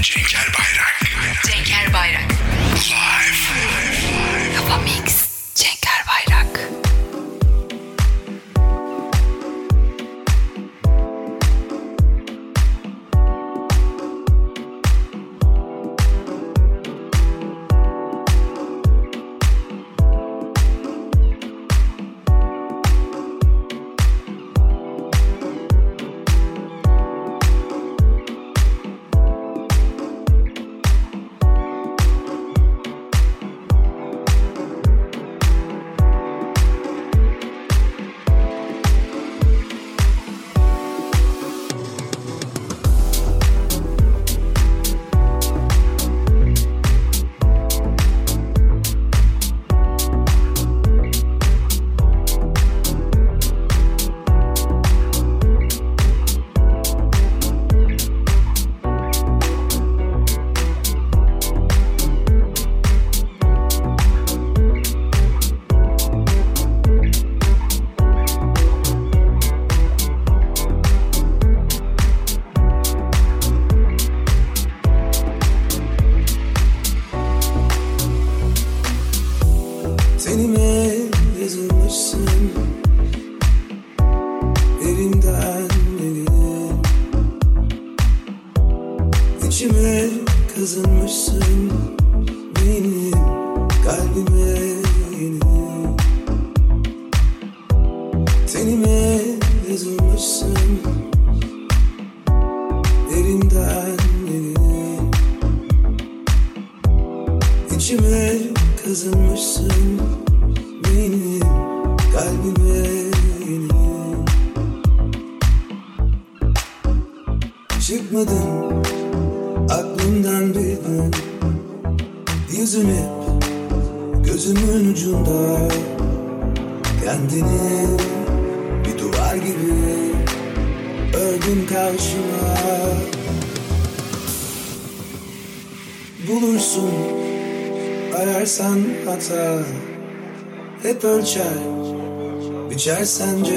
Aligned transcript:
Cenker 0.00 0.46
Bayrak. 0.54 0.96
Cenker 1.42 1.90
Bayrak. 1.92 2.30
Live. 2.88 3.40
Live. 3.66 4.54
Kafa 4.54 4.78
Mix. 4.84 5.21
Which 141.22 141.36
we 142.68 142.74
just 142.74 143.18
send 143.18 143.46
you. 143.46 143.51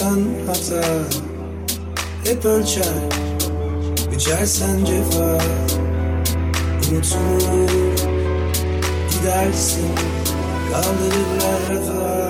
Yapsan 0.00 0.26
hata 0.46 0.82
Hep 2.24 2.44
ölçer 2.44 2.84
Biçersen 4.12 4.84
cefa. 4.84 5.38
Unutulur 6.90 7.70
Gidersin 9.10 9.88
Kaldırırlar 10.72 11.60
rafa 11.70 12.29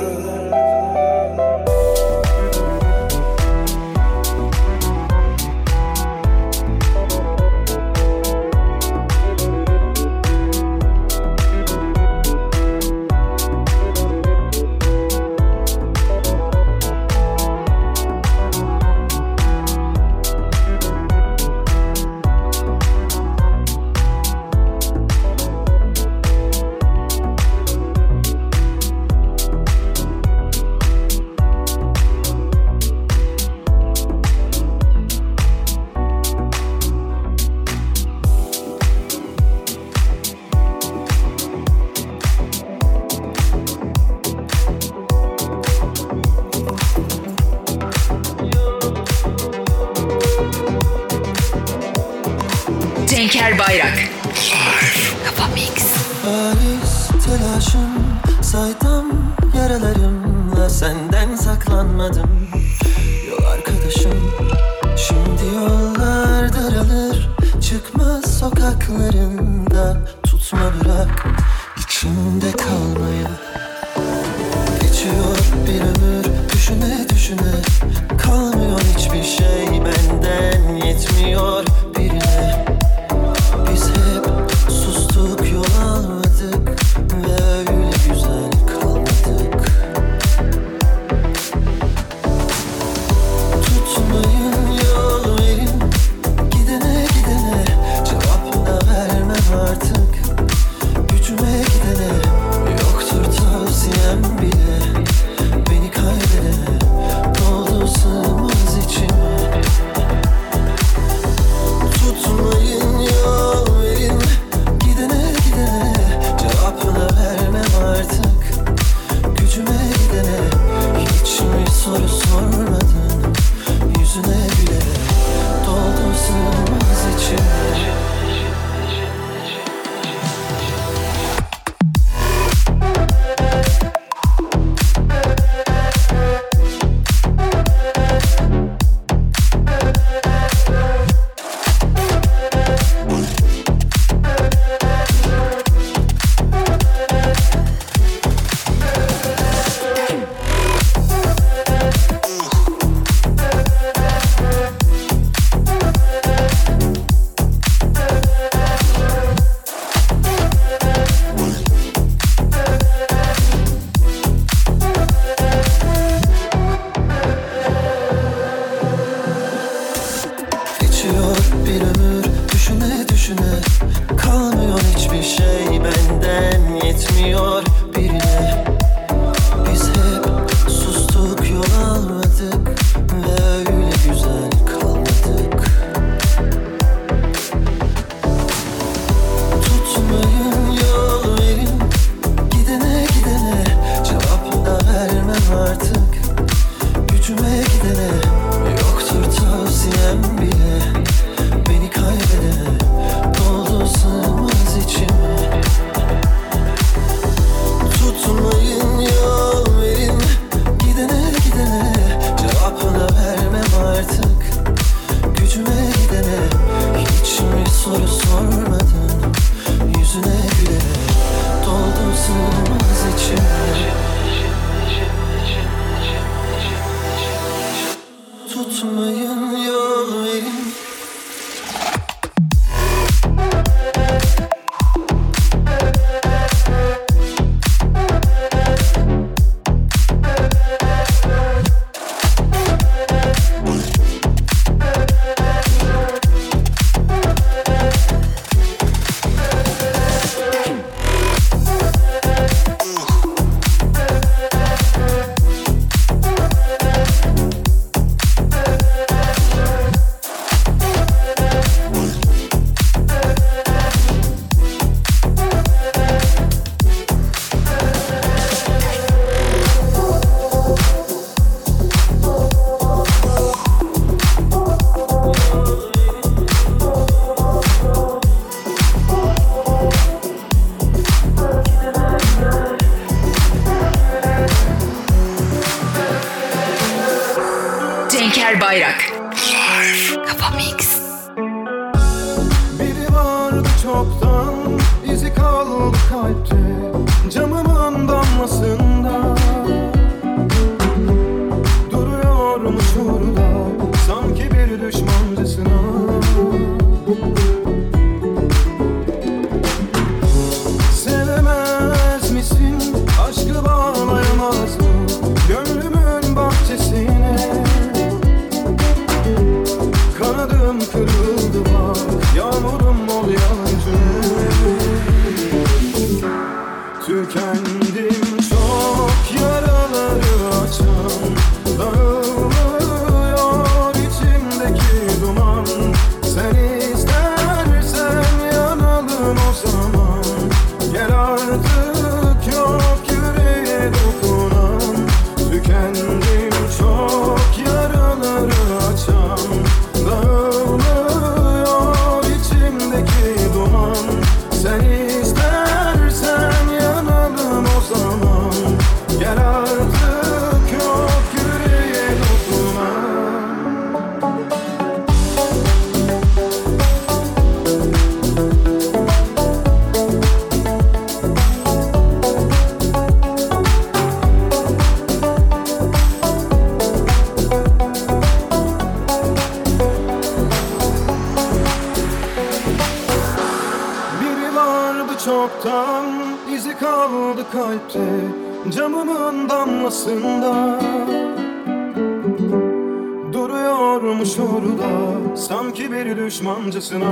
düşmancasına 396.40 397.06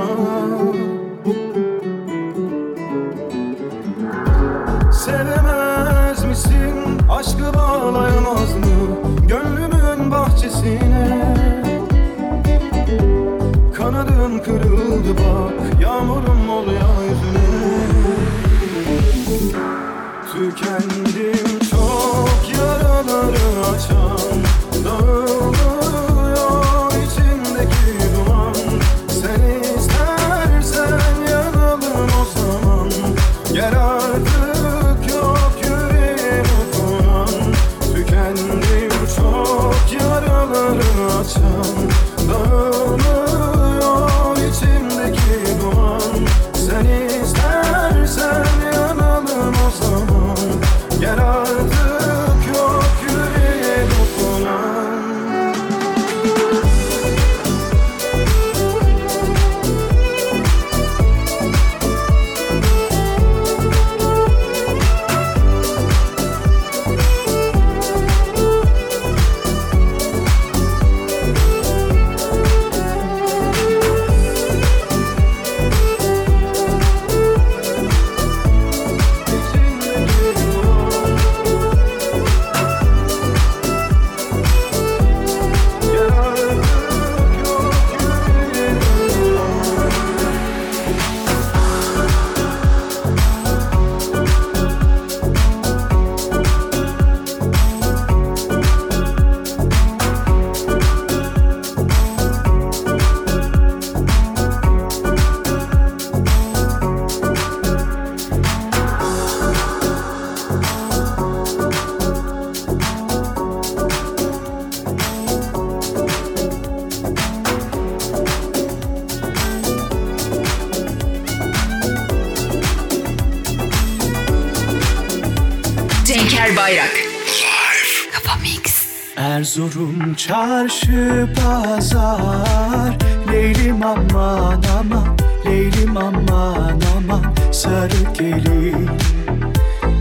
Erzurum 129.49 130.13
çarşı 130.13 131.27
pazar. 131.35 132.97
Leylim 133.31 133.83
aman 133.83 134.63
aman 134.79 135.17
Leylim 135.45 135.97
aman 135.97 136.81
aman. 136.97 137.35
Sarı 137.51 138.13
gelin 138.19 138.89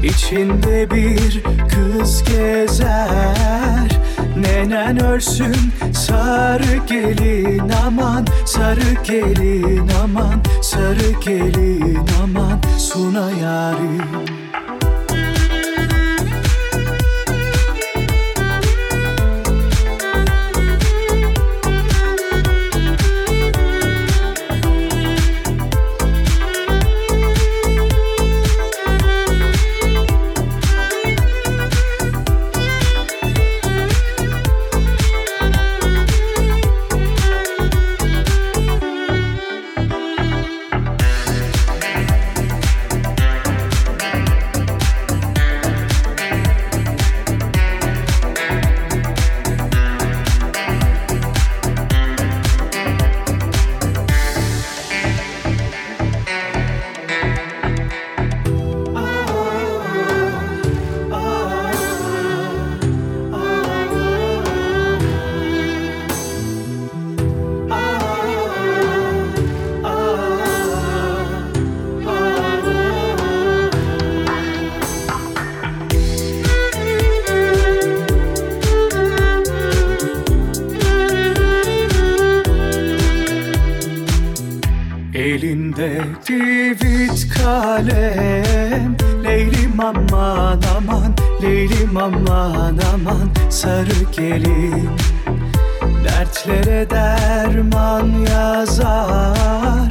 İçinde 0.03 0.91
bir 0.91 1.43
kız 1.69 2.25
gezer. 2.25 4.01
Nenen 4.37 5.05
ölsün 5.05 5.57
sarı 5.93 6.77
gelin 6.89 7.73
aman. 7.87 8.27
Sarı 8.45 8.95
gelin 9.05 9.91
aman 10.05 10.43
Sarı 10.63 11.21
gelin 11.25 11.99
aman. 12.23 12.61
Suna 12.79 13.31
yarim 13.31 14.38
Sarı 93.69 94.03
gelin 94.17 94.89
Dertlere 96.05 96.91
derman 96.91 98.13
yazar. 98.33 99.89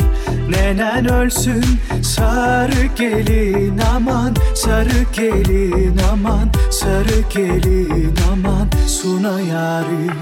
Nenen 0.49 1.11
ölsün 1.13 1.65
sarı 2.01 2.85
gelin 2.97 3.81
aman 3.95 4.35
Sarı 4.55 5.03
gelin 5.13 5.97
aman 6.11 6.49
Sarı 6.71 7.21
gelin 7.33 8.15
aman 8.31 8.67
Suna 8.87 9.41
yarim 9.41 10.16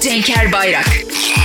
Cenker 0.00 0.48
Bayrak. 0.50 1.39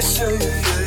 special. 0.00 0.79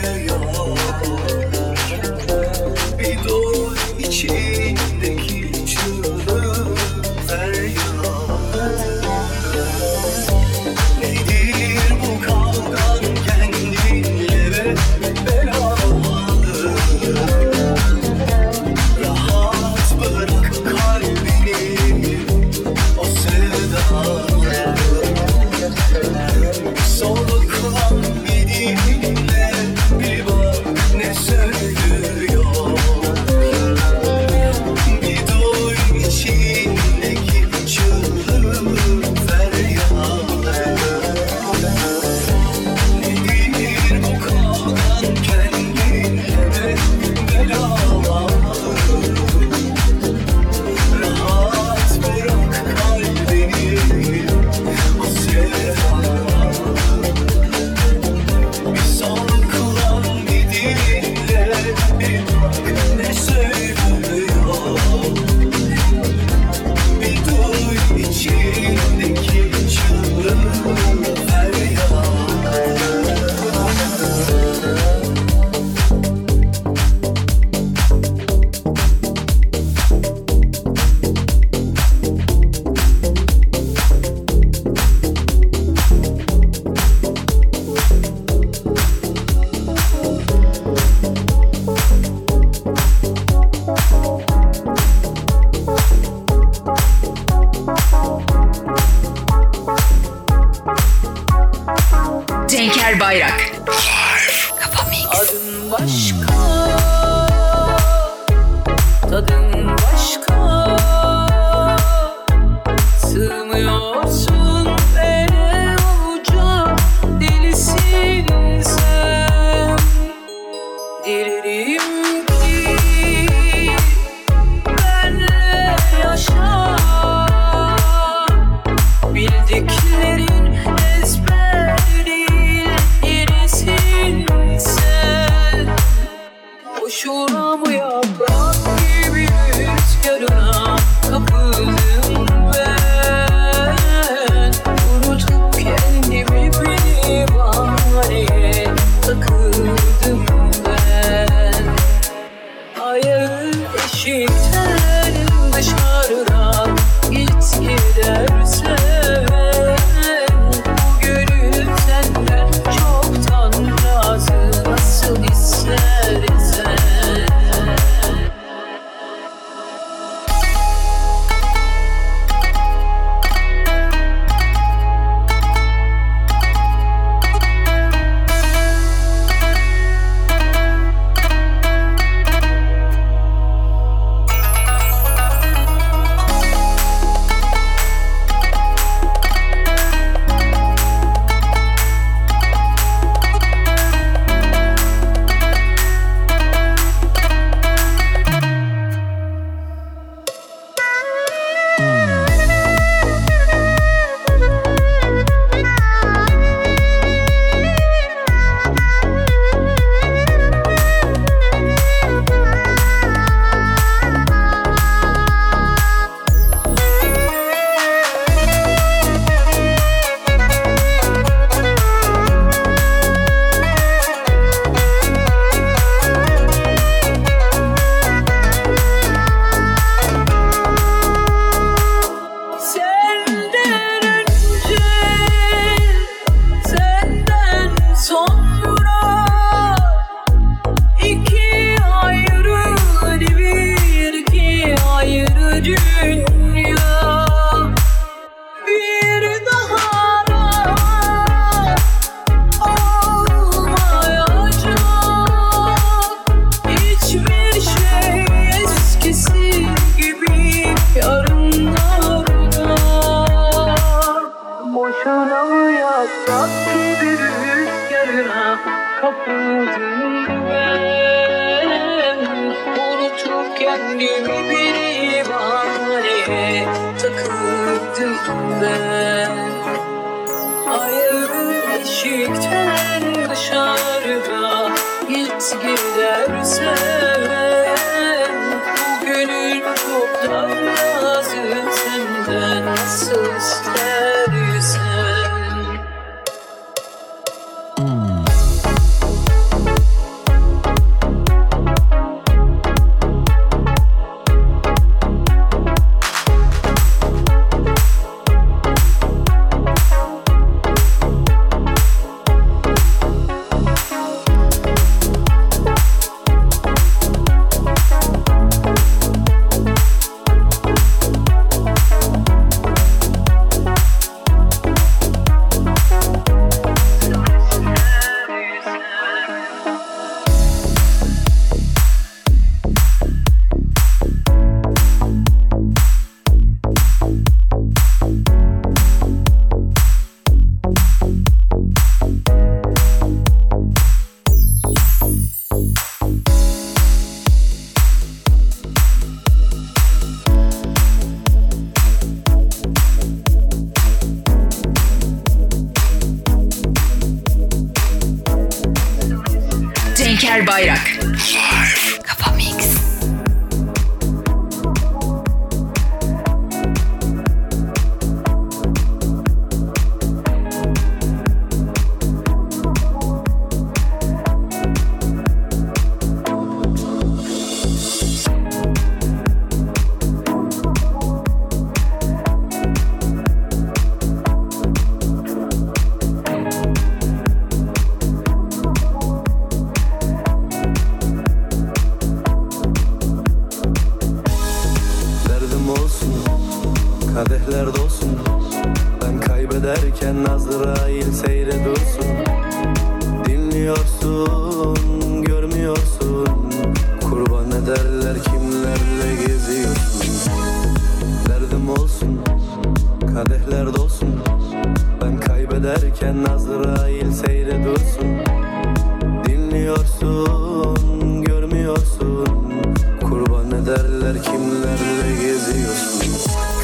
Kimlerle 424.63 425.15
geziyorsun. 425.21 426.13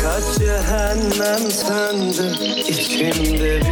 Kaç 0.04 0.38
cehennem 0.38 1.52
söndü 1.52 2.44
içimde 2.68 3.62
bilmiyorum 3.62 3.69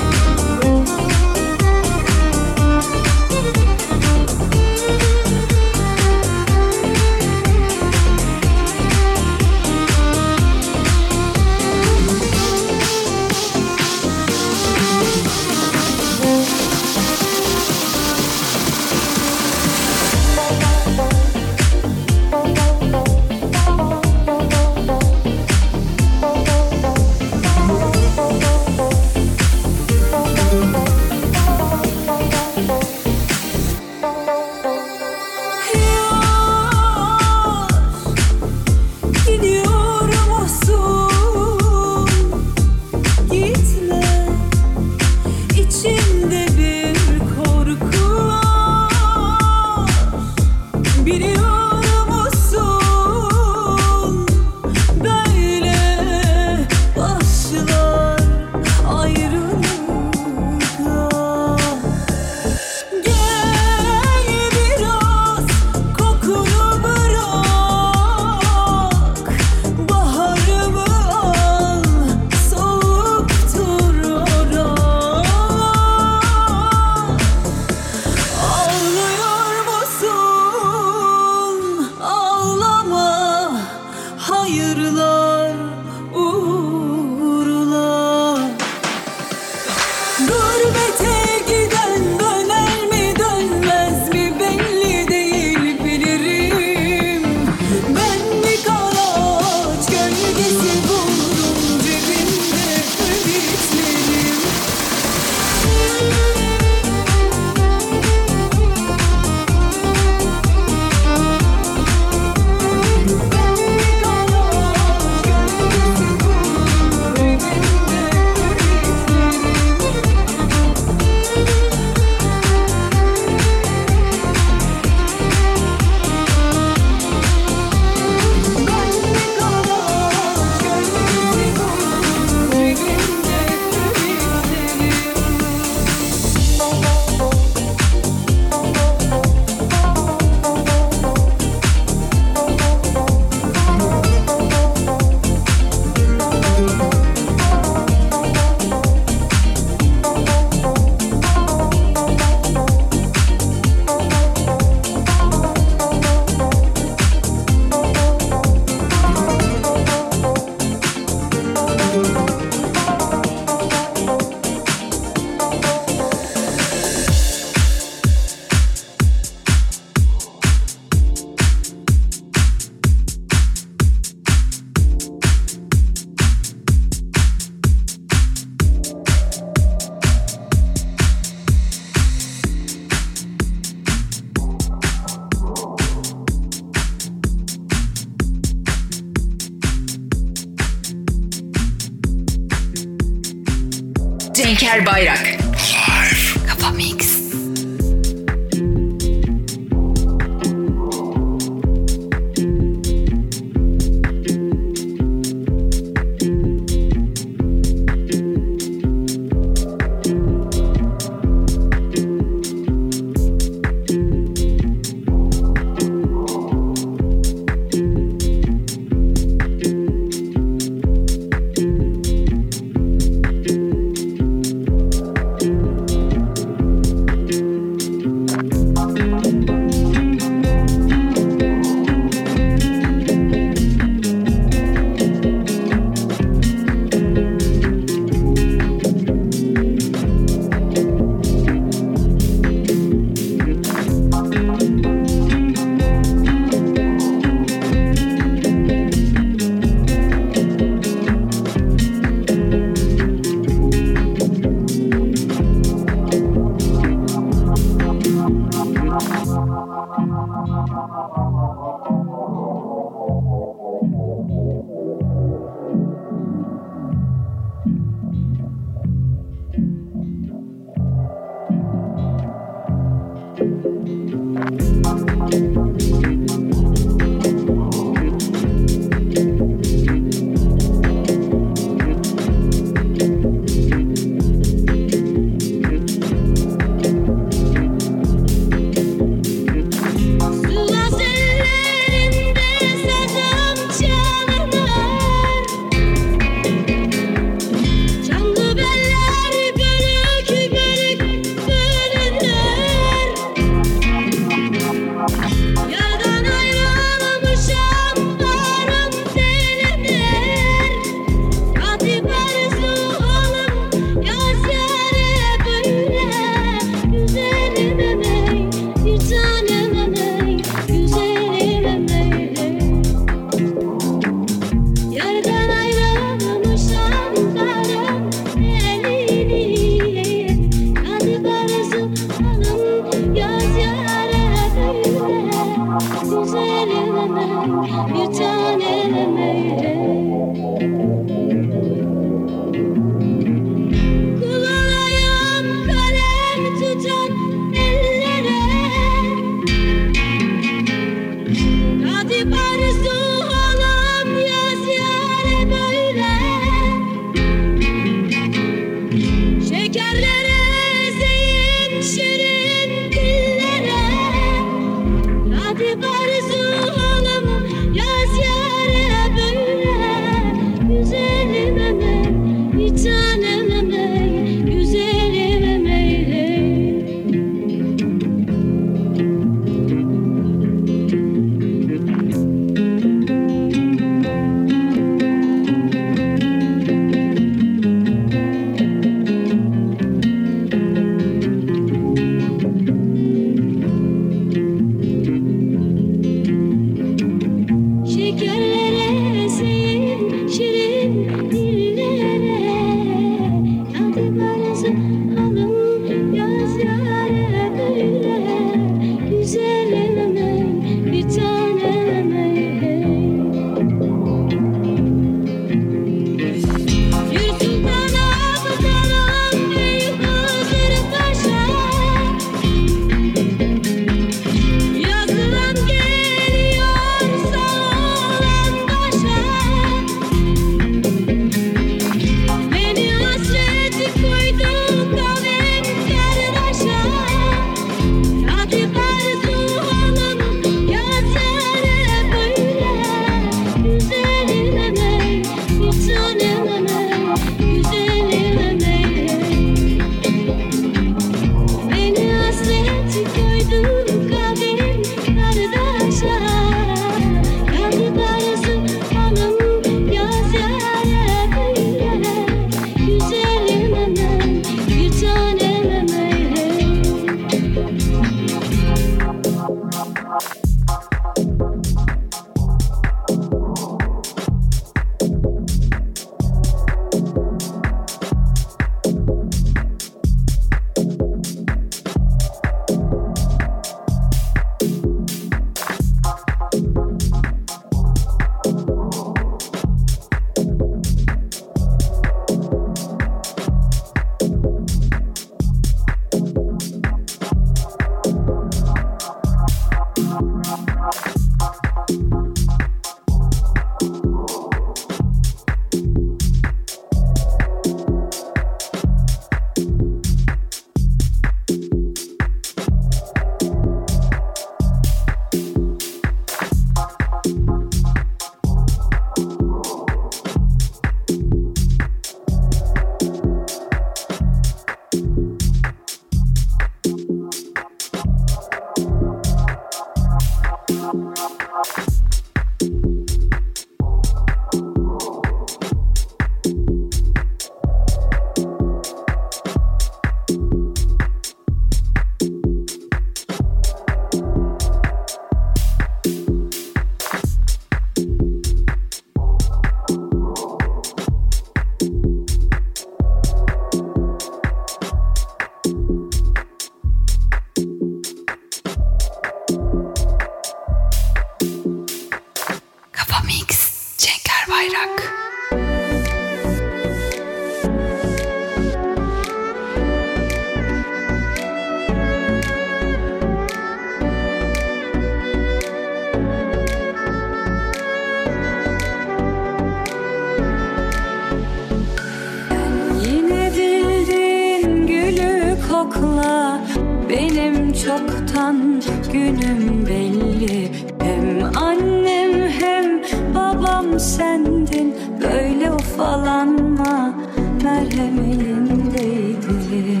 çoktan 587.84 588.82
günüm 589.12 589.86
belli. 589.86 590.72
Hem 591.00 591.56
annem 591.56 592.48
hem 592.48 593.02
babam 593.34 594.00
sendin. 594.00 594.94
Böyle 595.22 595.72
ufalanma 595.72 597.14
merhem 597.62 598.18
elindeydi 598.18 600.00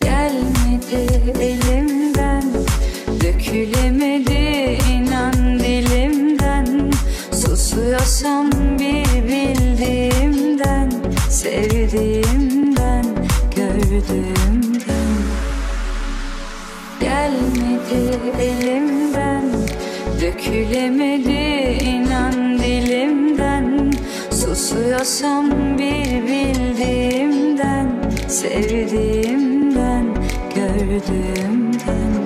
Gelmedi 0.00 1.22
elimden 1.40 2.44
Dökülemedi 3.20 4.78
inan 4.92 5.58
dilimden. 5.58 6.90
Susuyorsam 7.32 8.50
bir 8.78 9.28
bildiğimden 9.28 10.90
Sevdiğimden, 11.28 13.04
gördüğümden 13.56 14.69
Gelmedi 17.20 18.18
elimden. 18.42 19.44
Dökülemedi 20.20 21.84
inan 21.84 22.58
dilimden. 22.58 23.92
Susuyorsam 24.30 25.50
bir 25.78 26.26
bildiğimden 26.26 27.88
Sevdiğimden, 28.28 30.06
gördüğümden 30.54 32.19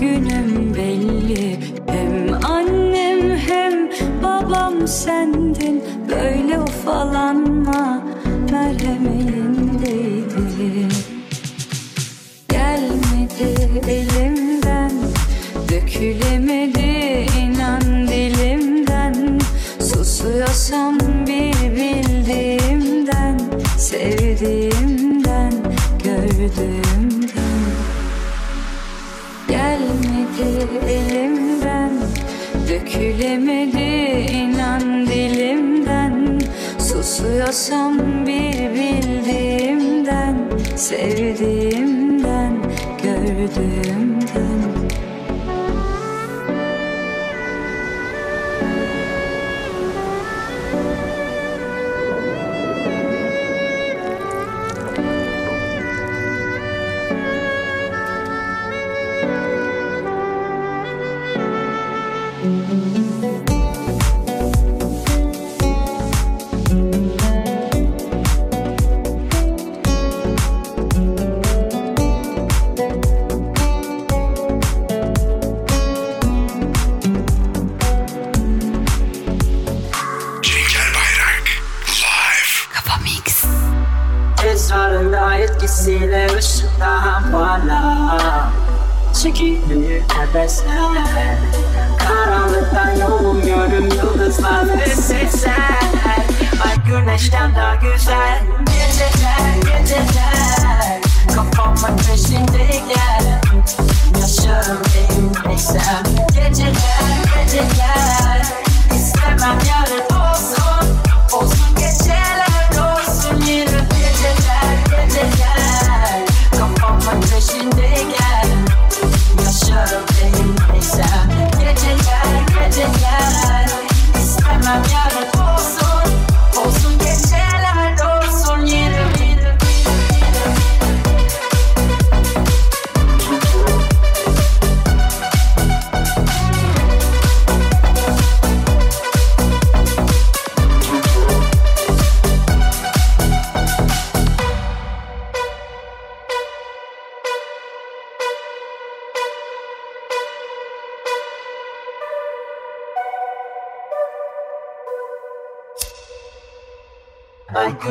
çoktan 0.00 0.39
Dökülemedi 33.30 34.32
inan 34.32 35.06
dilimden. 35.06 36.40
Susuyorsam 36.78 37.98
bir 38.26 38.74
bildiğimden 38.74 40.36
Sevdiğimden, 40.76 41.89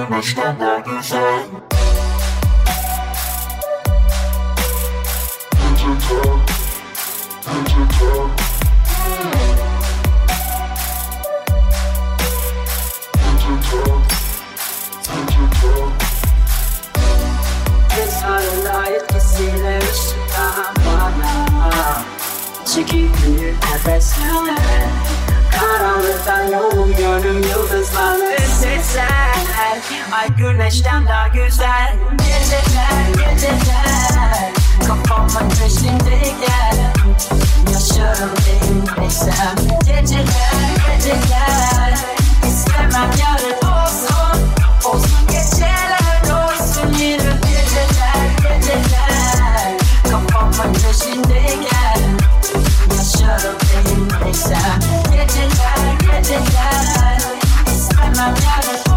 güneşten 0.09 0.59
daha 0.59 0.79
güzel. 0.79 1.43
Esrarında 18.01 18.85
etkisiyle 18.85 19.79
ışıktan 19.79 20.75
bana 20.85 22.03
Çekiliyor 22.65 23.53
nefesler 23.53 25.18
Karanlıktan 25.59 26.43
yolum 26.43 26.91
yönüm 26.99 27.43
yıldızlar. 27.43 28.17
Ve 28.19 28.37
sesler. 28.39 29.35
Ay 30.13 30.27
güneşten 30.37 31.07
daha 31.07 31.27
güzel. 31.27 31.95
Geceler 32.17 33.31
geceler. 33.31 34.51
Kafamın 34.87 35.49
peşindeyken 35.49 36.75
Yaşarım 37.73 38.29
elimdeysem 38.49 39.55
Geceler 39.85 40.53
geceler. 40.87 41.93
İstemem 42.47 43.11
yarın 43.19 43.67
olsun. 43.67 44.41
Olsun 44.85 45.27
geceler 45.27 46.21
olsun. 46.23 46.93
Yine 46.99 47.17
geceler 47.17 48.29
geceler. 48.37 49.77
Kafamın 50.11 50.73
peşindeyken 50.73 51.69
yoksa 51.69 51.88
Yetenler, 55.11 55.91
yetenler, 56.13 57.19
my 58.15 58.33
yarın 58.45 58.88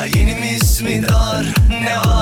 yoksa 0.00 0.18
yenimiz 0.18 0.82
mi 0.82 1.02
dar. 1.02 1.46
Ne 1.70 1.96
var 1.96 2.19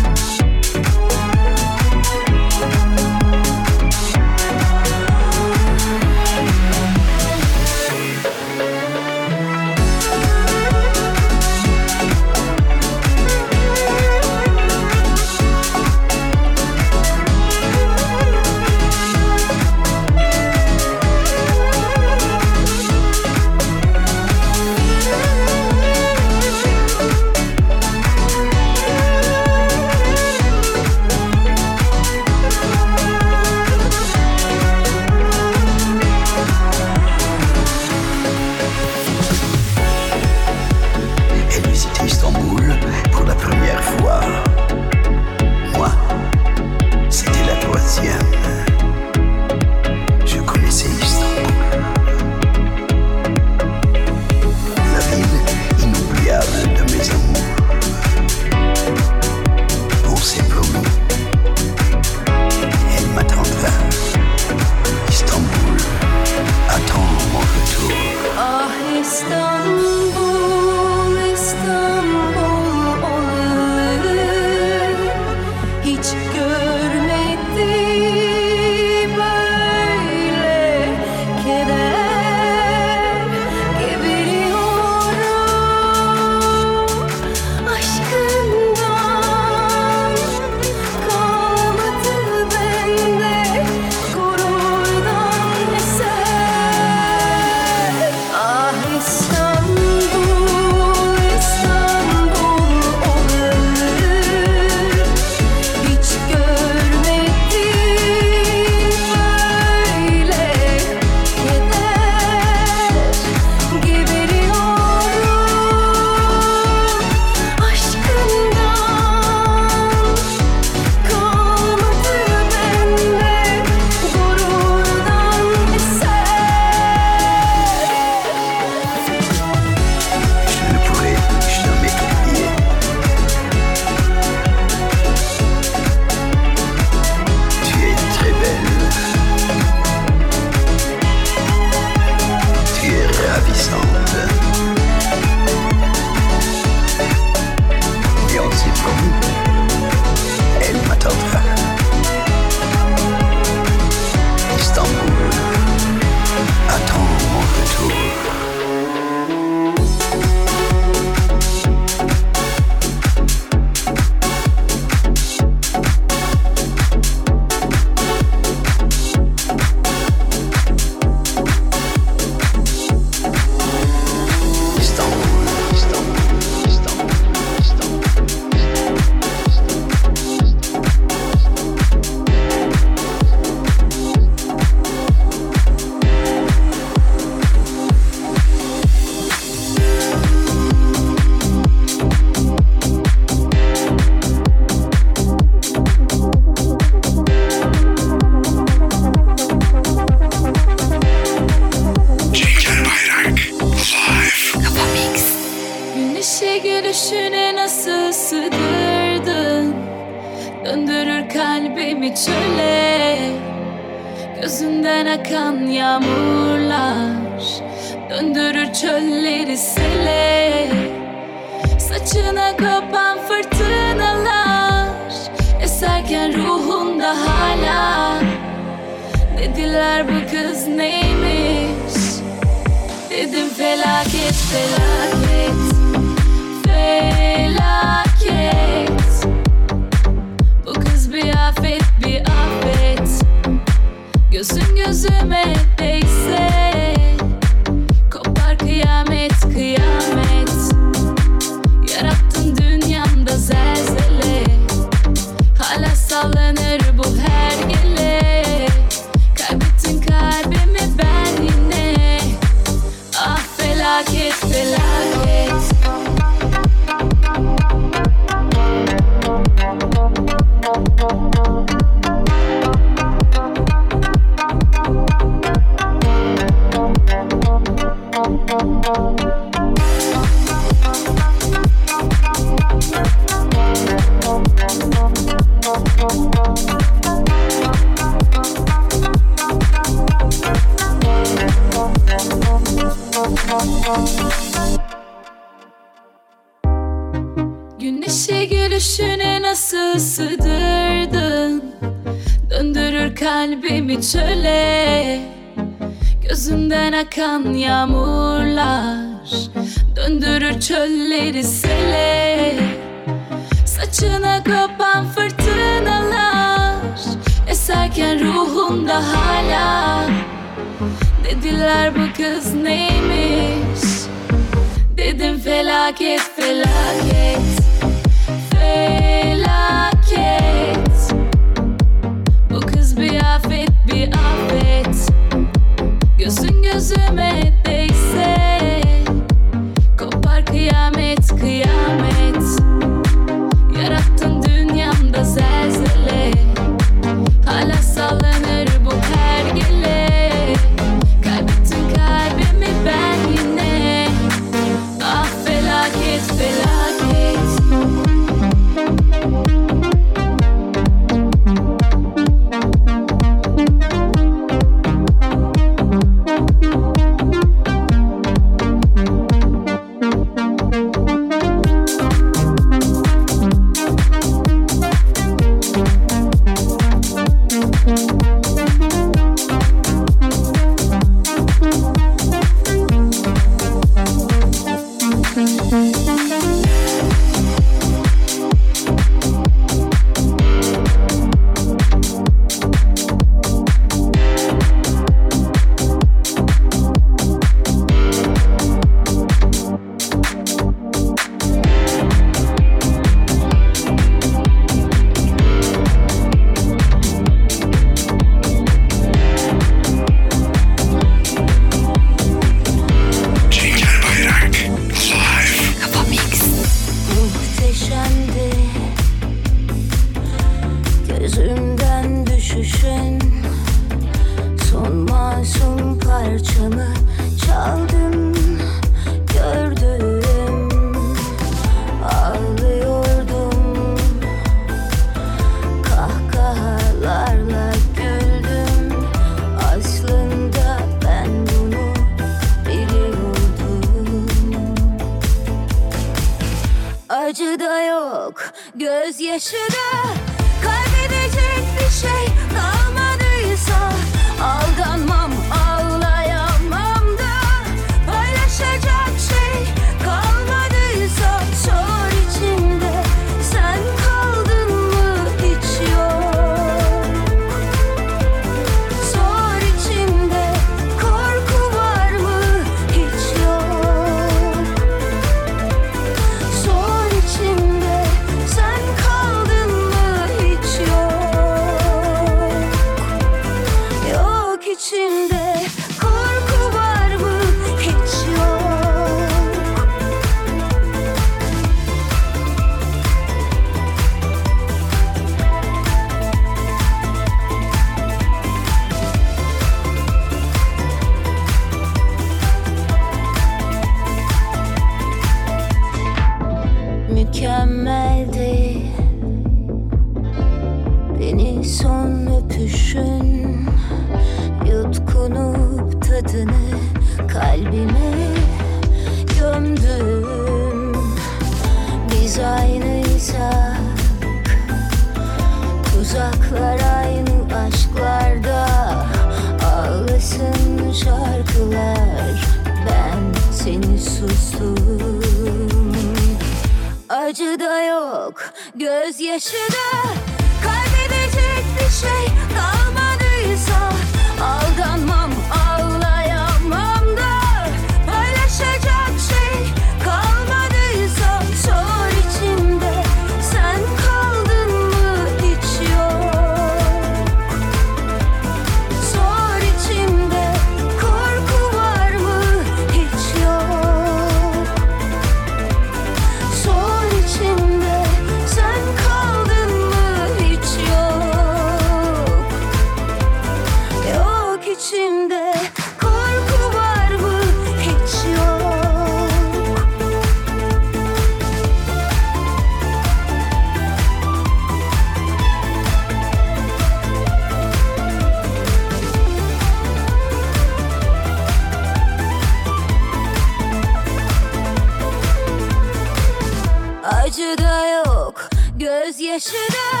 Acı 597.30 597.58
da 597.58 597.86
yok, 597.86 598.48
gözyaşı 598.76 599.52
da. 599.52 600.00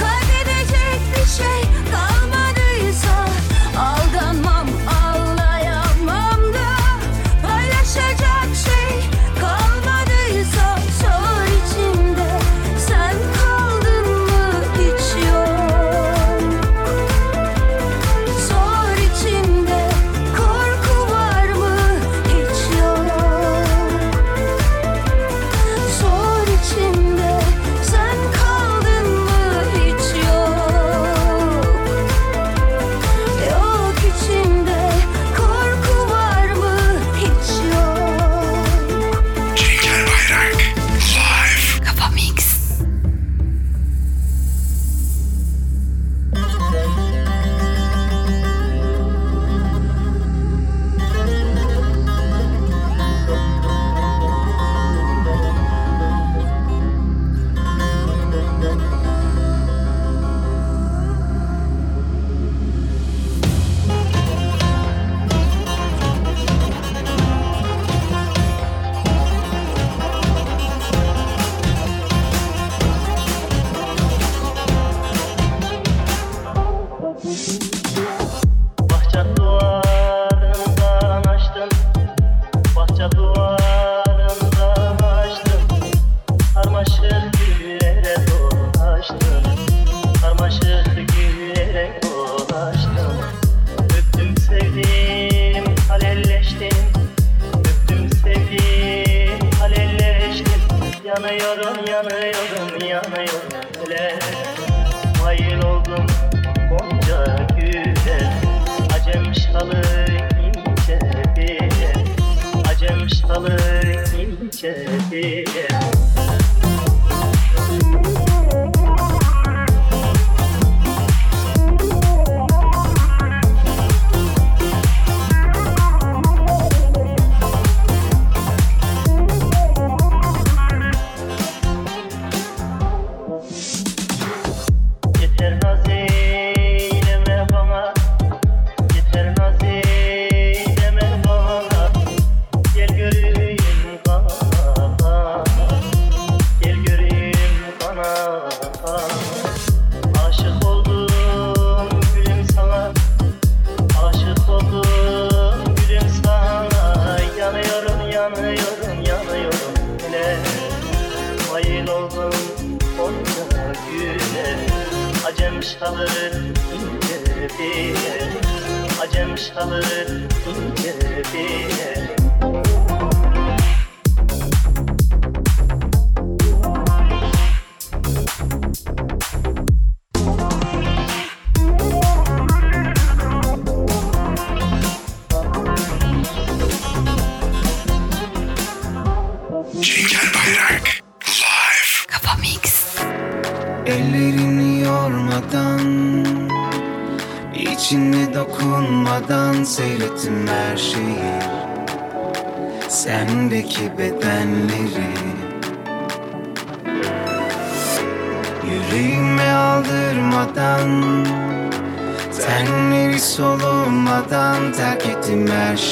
Kaybedecek 0.00 1.00
bir 1.14 1.26
şey 1.26 1.62
kalmadıysa 1.92 2.15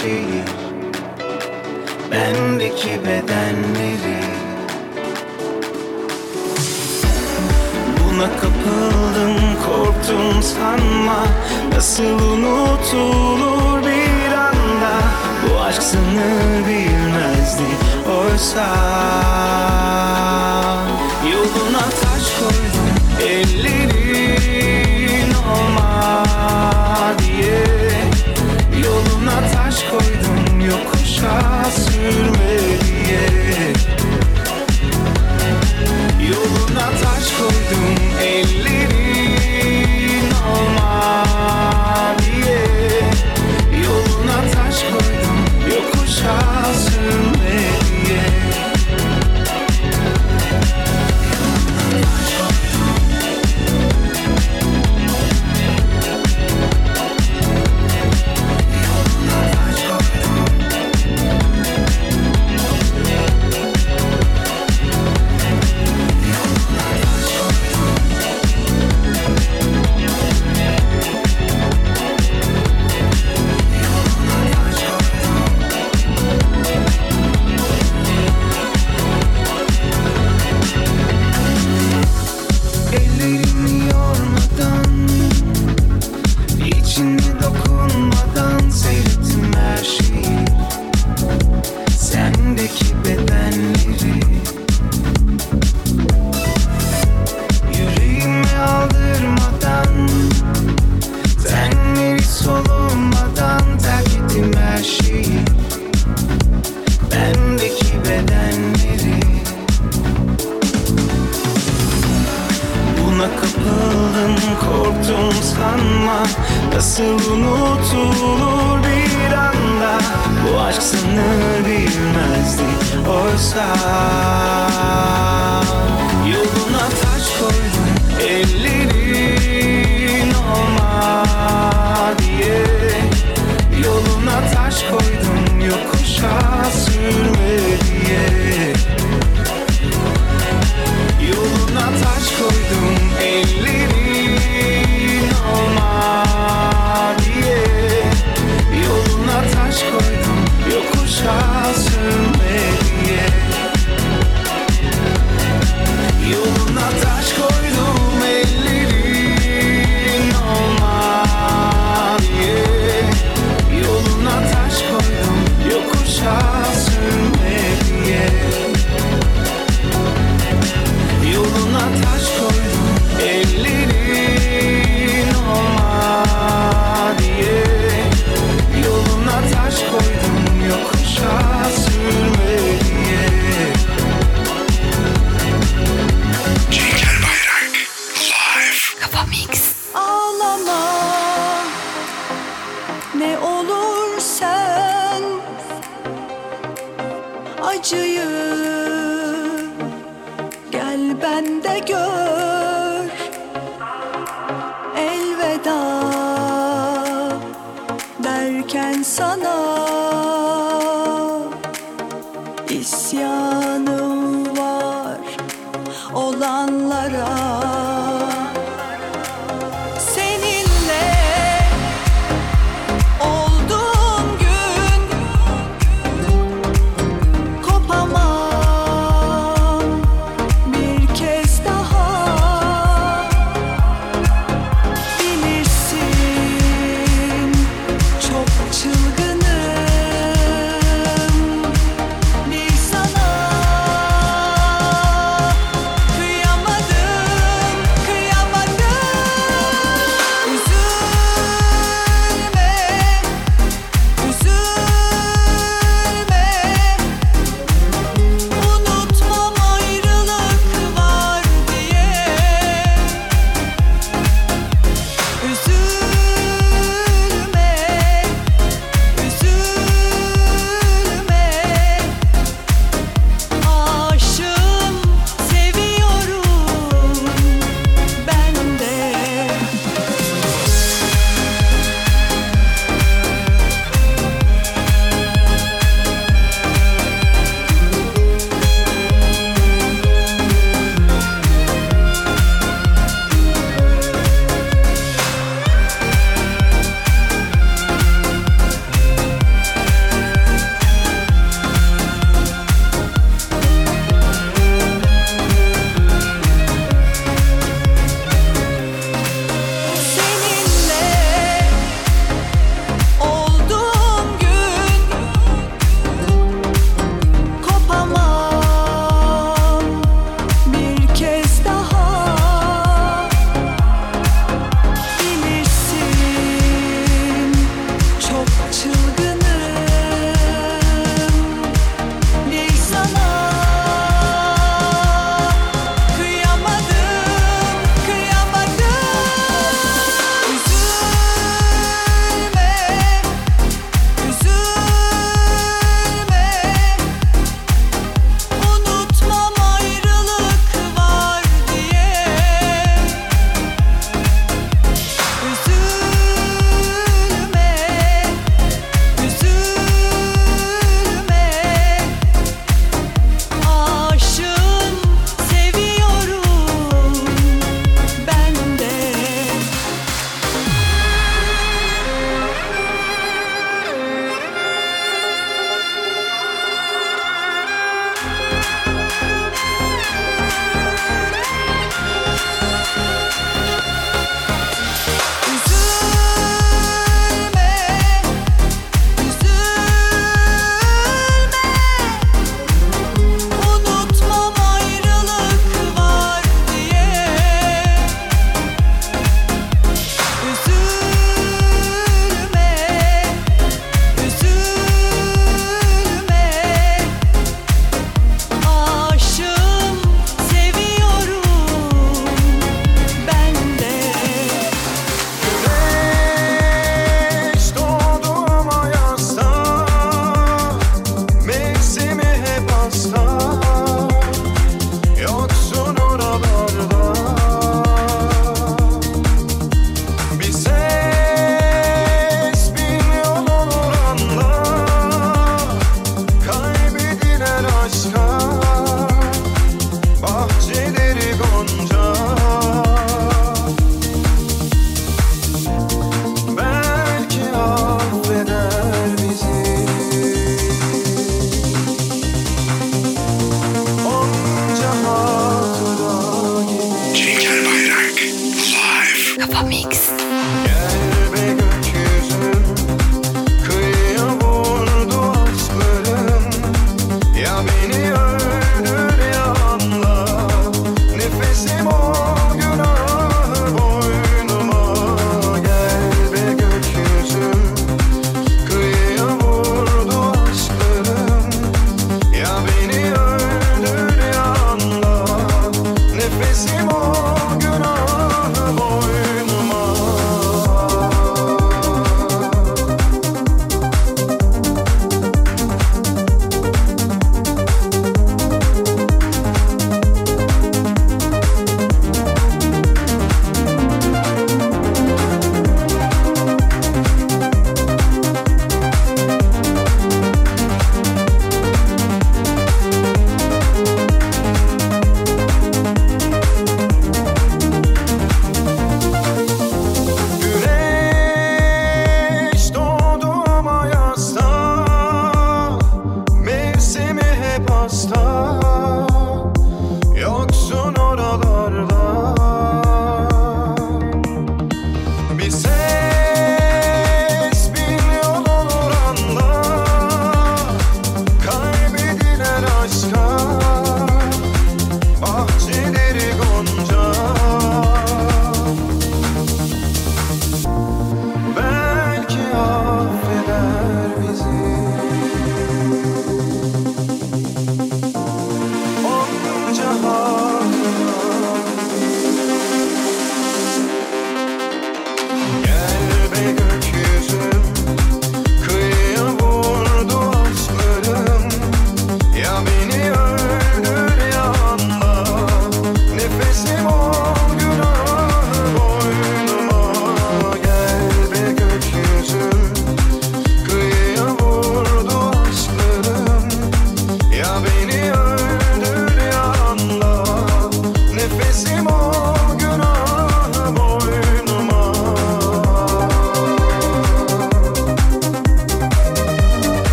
şeyi. 0.00 0.42
Bendeki 2.10 3.00
bedenleri. 3.06 4.22
Buna 7.98 8.28
kapıldım 8.40 9.36
korktum 9.66 10.42
sanma. 10.42 11.24
Nasıl 11.74 12.04
unutulur 12.04 13.80
bir 13.80 14.32
anda? 14.32 14.94
Bu 15.42 15.60
aşk 15.60 15.82
sınır 15.82 16.66
bilmezdi 16.68 17.70
oysa. 18.08 18.66
Yoluna 21.32 22.11
try 31.22 31.70
to 31.70 32.41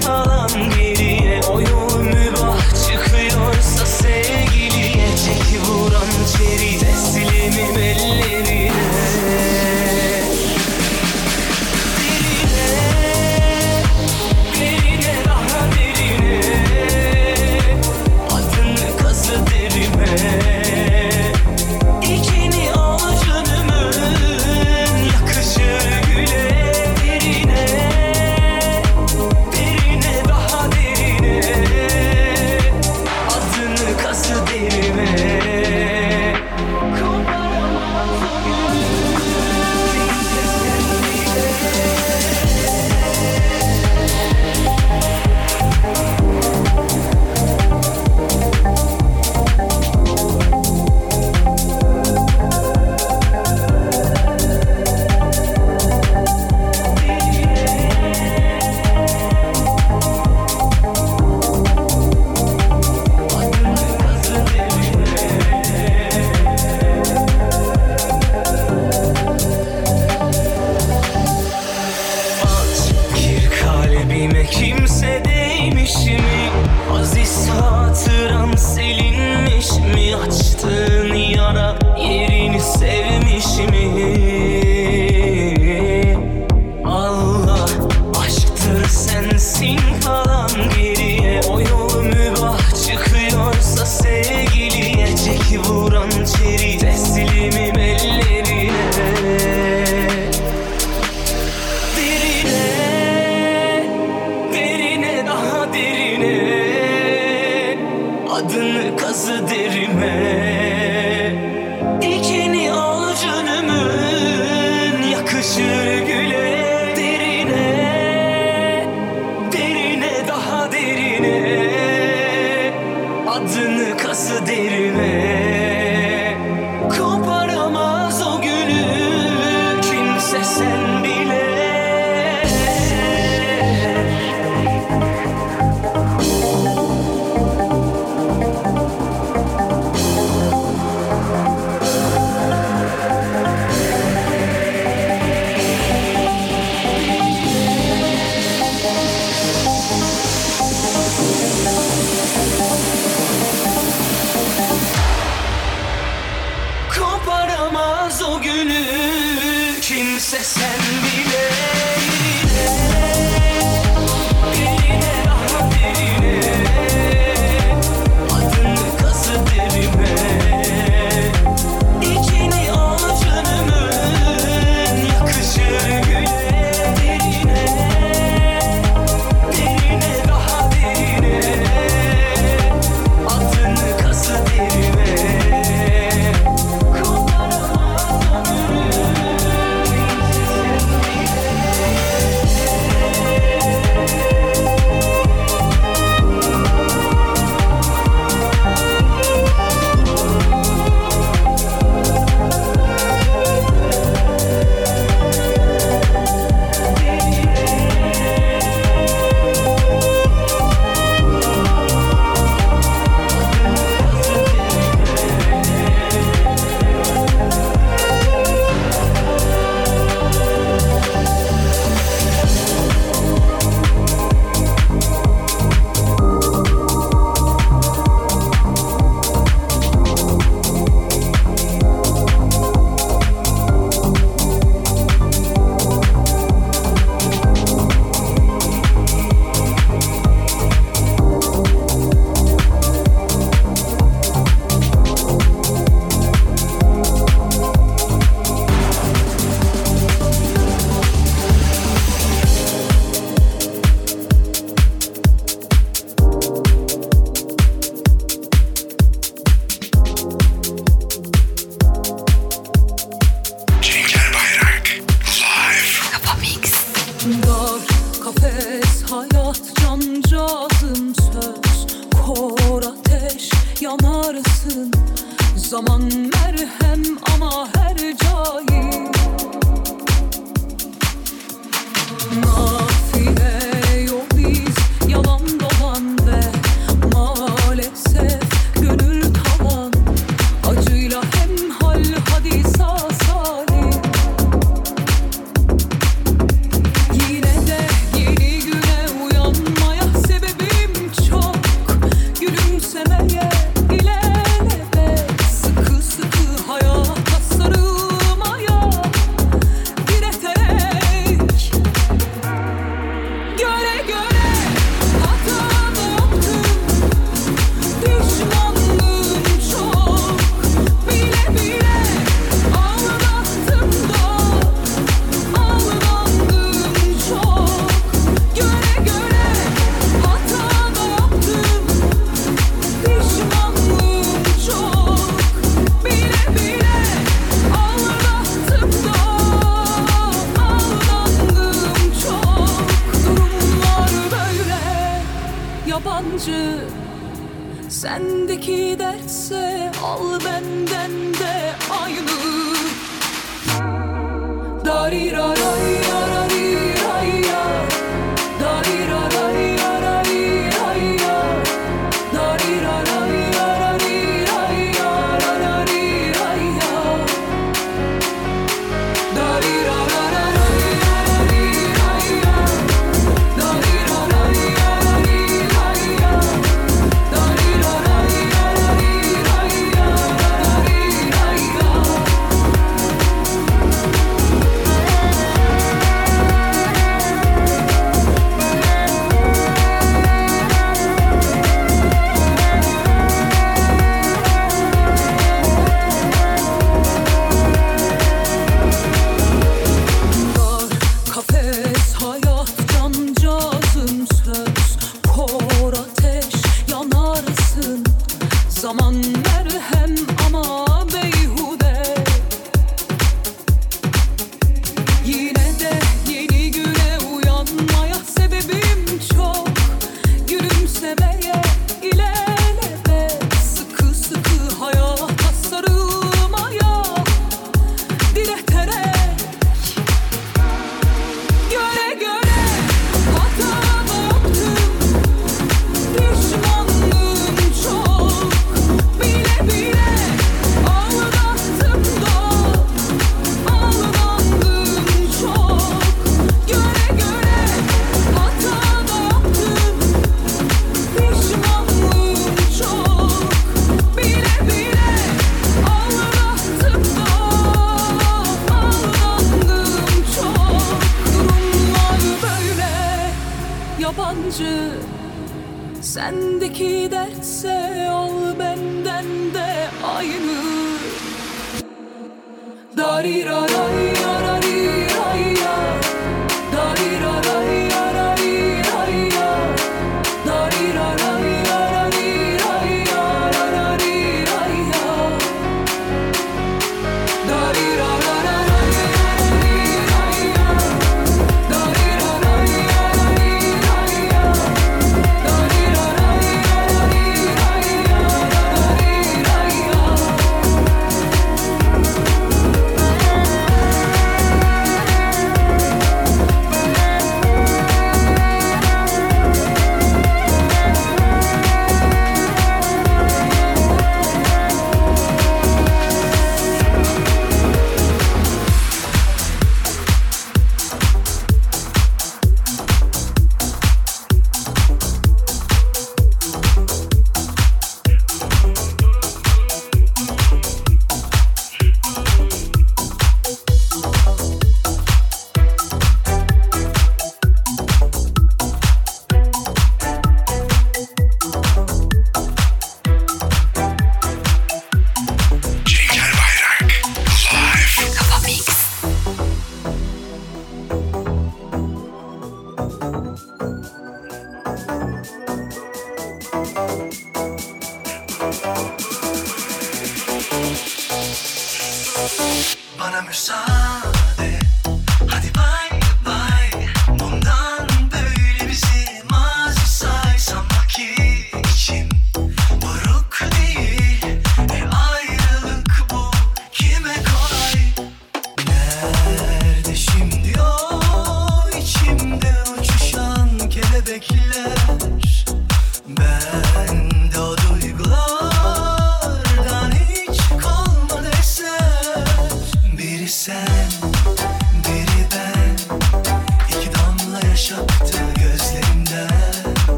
column 0.00 0.70
here. 0.70 0.91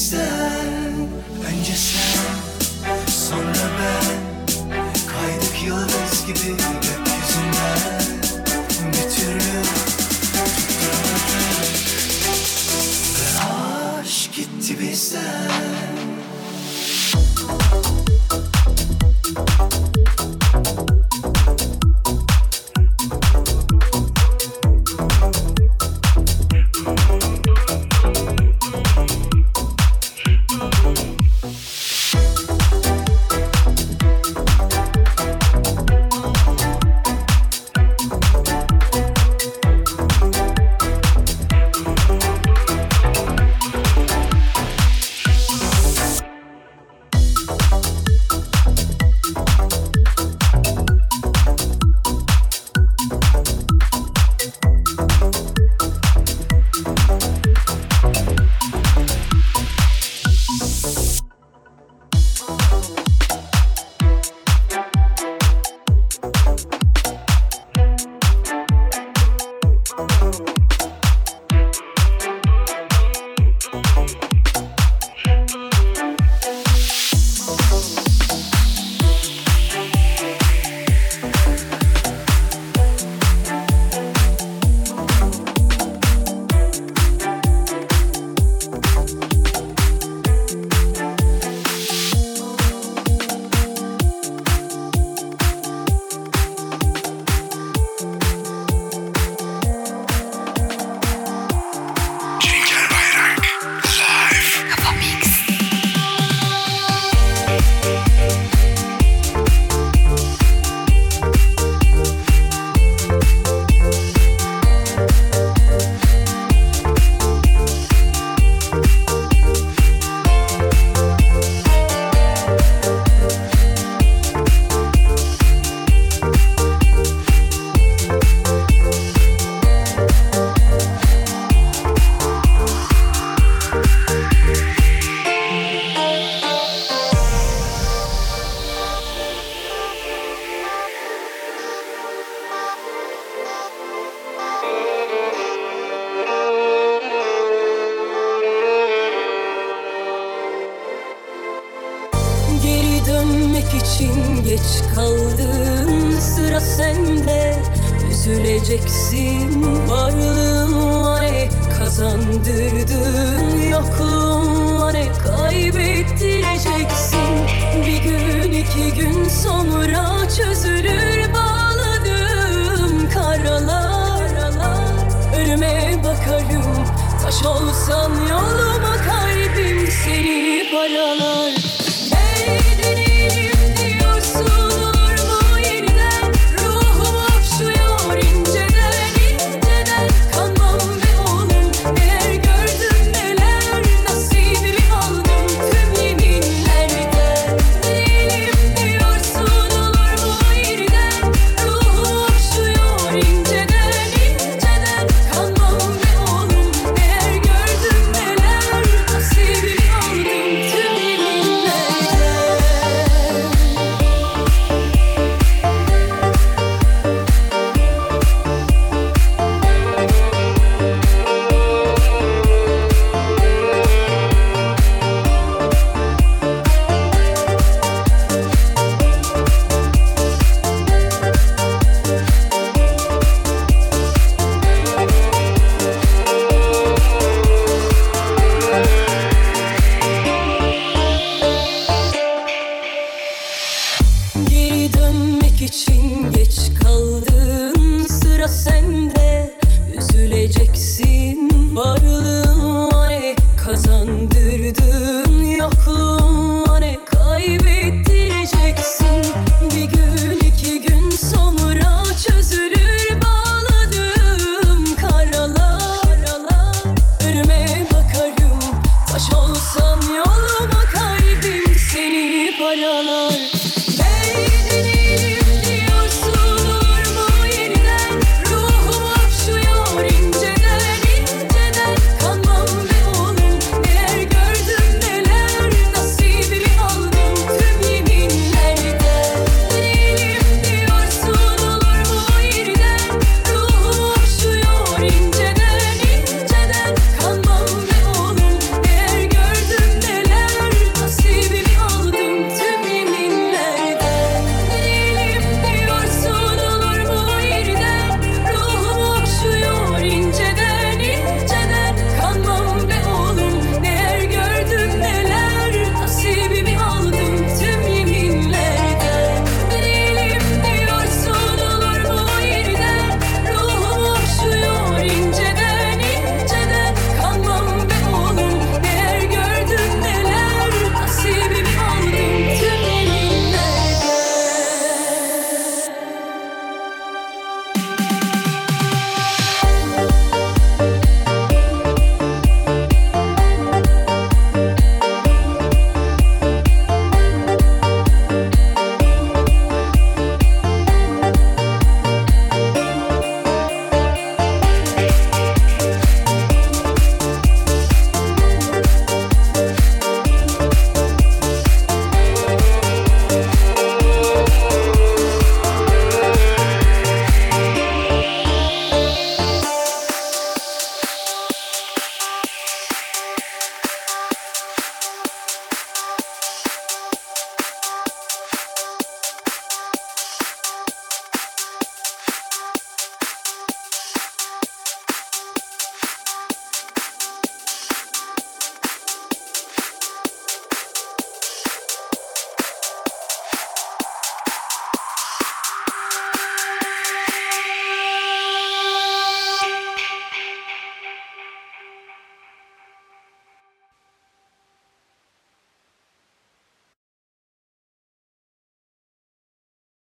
said. 0.00 0.49